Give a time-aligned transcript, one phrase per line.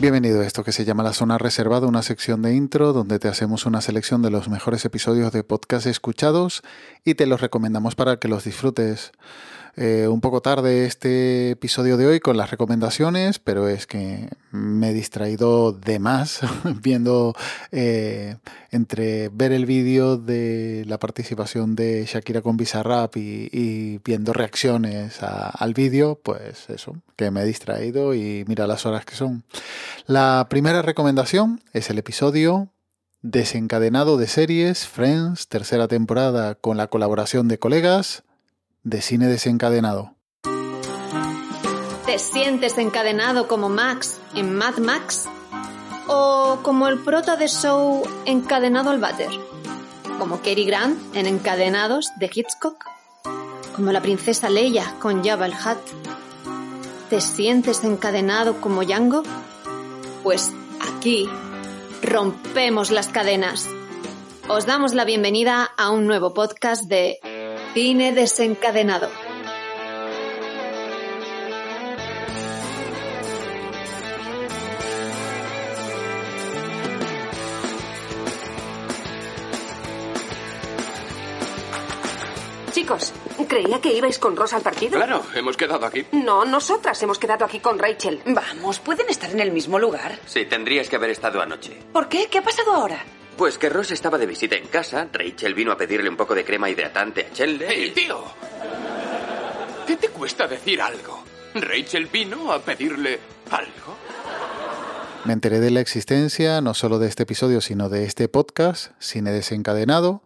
[0.00, 3.28] Bienvenido a esto que se llama La Zona Reservada, una sección de intro donde te
[3.28, 6.62] hacemos una selección de los mejores episodios de podcast escuchados
[7.04, 9.12] y te los recomendamos para que los disfrutes.
[9.76, 14.90] Eh, un poco tarde este episodio de hoy con las recomendaciones, pero es que me
[14.90, 16.40] he distraído de más
[16.82, 17.34] viendo
[17.70, 18.36] eh,
[18.72, 25.74] entre ver el vídeo de la participación de Shakira con Bizarrap y, viendo reacciones al
[25.74, 29.44] vídeo, pues eso, que me he distraído y mira las horas que son.
[30.10, 32.72] La primera recomendación es el episodio
[33.22, 38.24] desencadenado de series, Friends, tercera temporada con la colaboración de colegas
[38.82, 40.16] de cine desencadenado.
[42.06, 45.28] ¿Te sientes encadenado como Max en Mad Max?
[46.08, 49.30] ¿O como el prota de show encadenado al váter?
[50.18, 52.84] ¿Como Cary Grant en Encadenados de Hitchcock?
[53.76, 55.78] ¿Como la princesa Leia con Jabba el Hutt?
[57.10, 59.22] ¿Te sientes encadenado como Django?
[60.22, 61.28] Pues aquí
[62.02, 63.66] rompemos las cadenas.
[64.48, 67.20] Os damos la bienvenida a un nuevo podcast de
[67.72, 69.08] Cine desencadenado.
[82.80, 83.12] Chicos,
[83.46, 84.92] creía que ibais con Rosa al partido.
[84.92, 86.06] Claro, hemos quedado aquí.
[86.12, 88.22] No, nosotras hemos quedado aquí con Rachel.
[88.24, 90.18] Vamos, ¿pueden estar en el mismo lugar?
[90.24, 91.78] Sí, tendrías que haber estado anoche.
[91.92, 92.28] ¿Por qué?
[92.30, 93.04] ¿Qué ha pasado ahora?
[93.36, 96.42] Pues que Ross estaba de visita en casa, Rachel vino a pedirle un poco de
[96.42, 97.68] crema hidratante a Chandler.
[97.70, 98.24] ¡Hey, tío!
[99.86, 101.22] ¿Qué te cuesta decir algo?
[101.56, 103.20] ¿Rachel vino a pedirle
[103.50, 103.98] algo?
[105.26, 109.32] Me enteré de la existencia no solo de este episodio, sino de este podcast, Cine
[109.32, 110.22] Desencadenado,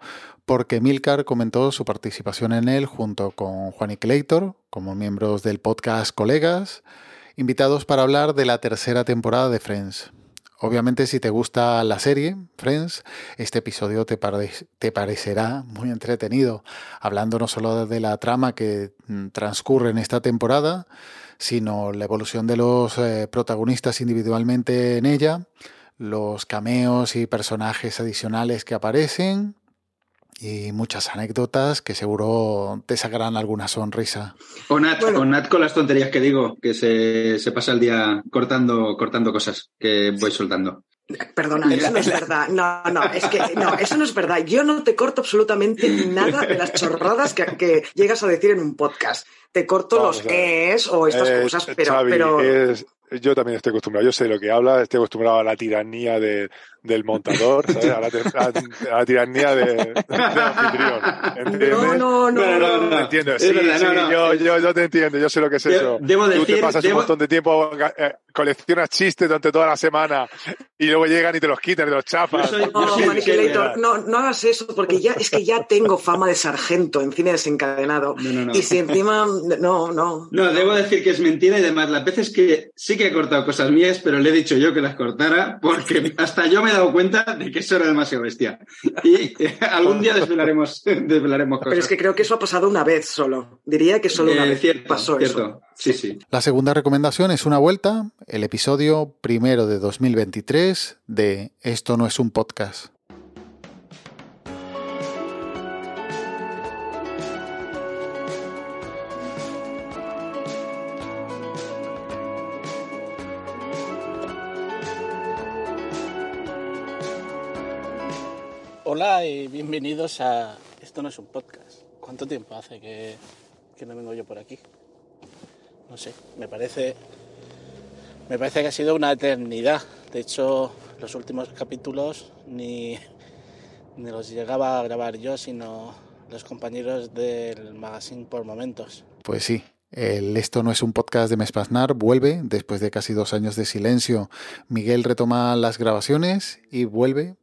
[0.46, 5.60] porque Milcar comentó su participación en él junto con Juan y Claytor, como miembros del
[5.60, 6.82] podcast Colegas,
[7.36, 10.12] invitados para hablar de la tercera temporada de Friends.
[10.60, 13.04] Obviamente si te gusta la serie, Friends,
[13.36, 16.62] este episodio te, parecerá muy entretenido,
[17.00, 20.86] hablando no solo de la trama que mm, transcurre en esta temporada,
[21.38, 25.46] sino la evolución de los eh, protagonistas individualmente en ella,
[25.98, 29.56] los cameos y personajes adicionales que aparecen,
[30.40, 34.36] y muchas anécdotas que seguro te sacarán alguna sonrisa.
[34.68, 39.32] O Nat, con las tonterías que digo, que se, se, pasa el día cortando, cortando
[39.32, 40.84] cosas que voy soltando.
[41.34, 42.48] Perdona, eso no es verdad.
[42.48, 44.44] No, no, es que no, eso no es verdad.
[44.44, 48.60] Yo no te corto absolutamente nada de las chorradas que, que llegas a decir en
[48.60, 49.26] un podcast.
[49.54, 52.42] Te corto los es o estas eh, cosas, pero, pero...
[53.12, 54.04] yo también estoy acostumbrado.
[54.04, 56.50] Yo sé lo que habla, estoy acostumbrado a la tiranía de,
[56.84, 57.90] del montador, ¿sabes?
[57.90, 61.00] A la, a, tiranía de, del anfitrión.
[61.36, 61.70] ¿Entiendes?
[61.70, 62.58] No, no, no.
[62.58, 63.38] no, no, entiendo.
[63.38, 65.98] Sí, sí, yo, yo, yo, te entiendo, yo sé lo que es eso.
[66.00, 69.76] Debo Tú decir, te pasas un montón de tiempo, eh, coleccionas chistes durante toda la
[69.76, 70.28] semana
[70.76, 72.52] y luego llegan y te los quitan y te los chapas.
[72.52, 77.12] no, no, no hagas eso, porque ya es que ya tengo fama de sargento en
[77.12, 78.14] cine desencadenado.
[78.52, 79.26] Y si encima,
[79.60, 80.28] no, no.
[80.30, 81.90] No, debo decir que es mentira y demás.
[81.90, 84.80] Las veces que sí que he cortado cosas mías, pero le he dicho yo que
[84.80, 88.58] las cortara, porque hasta yo me dado cuenta de que eso era demasiado bestia.
[89.02, 91.70] Y algún día desvelaremos, desvelaremos cosas.
[91.70, 93.60] Pero es que creo que eso ha pasado una vez solo.
[93.64, 95.60] Diría que solo una eh, vez cierto, pasó cierto.
[95.76, 96.18] Sí, sí.
[96.30, 102.18] La segunda recomendación es una vuelta, el episodio primero de 2023 de Esto no es
[102.18, 102.93] un podcast.
[118.86, 121.80] Hola y bienvenidos a Esto no es un podcast.
[122.00, 123.16] ¿Cuánto tiempo hace que,
[123.86, 124.58] no vengo yo por aquí?
[125.88, 126.94] No sé, me parece.
[128.28, 129.80] Me parece que ha sido una eternidad.
[130.12, 132.98] De hecho, los últimos capítulos ni,
[133.96, 135.94] los llegaba a grabar yo, sino
[136.30, 139.04] los compañeros del magazine por momentos.
[139.22, 143.56] Pues sí, Esto no es un podcast de Mespasnar, vuelve después de casi dos años
[143.56, 144.28] de silencio.
[144.68, 147.36] Miguel retoma las grabaciones y vuelve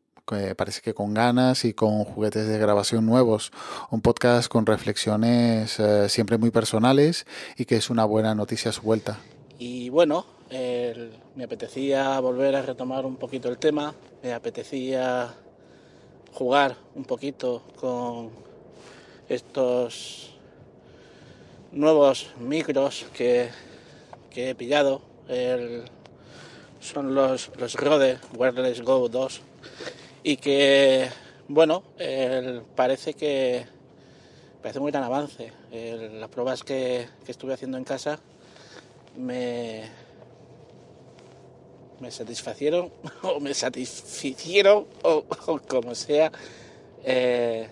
[0.55, 3.51] parece que con ganas y con juguetes de grabación nuevos.
[3.89, 7.25] Un podcast con reflexiones eh, siempre muy personales
[7.57, 9.19] y que es una buena noticia a su vuelta.
[9.59, 10.25] Y bueno,
[11.35, 15.33] me apetecía volver a retomar un poquito el tema, me apetecía
[16.33, 18.31] jugar un poquito con
[19.29, 20.35] estos
[21.71, 23.49] nuevos micros que,
[24.35, 25.01] he pillado.
[26.79, 29.50] son los, los Rode Wireless Go 2
[30.23, 31.09] y que,
[31.47, 31.83] bueno,
[32.75, 33.65] parece que
[34.61, 35.51] parece un gran avance.
[35.71, 38.19] las pruebas que, estuve haciendo en casa
[39.17, 39.83] me,
[41.99, 42.91] me satisfacieron
[43.23, 45.23] o me satisficieron o,
[45.67, 46.31] como sea
[47.03, 47.67] eh,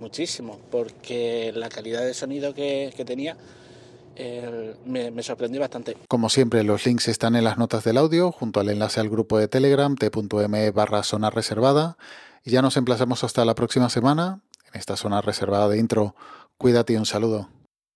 [0.00, 3.36] muchísimo porque la calidad de sonido que, tenía
[4.84, 5.96] me, me, bastante.
[6.08, 9.38] Como siempre, los links están en las notas del audio, junto al enlace al grupo
[9.38, 11.96] de Telegram, t.m barra zona reservada.
[12.44, 14.40] Y ya nos emplazamos hasta la próxima semana,
[14.72, 16.14] en esta zona reservada de intro.
[16.58, 17.48] Cuídate y un saludo.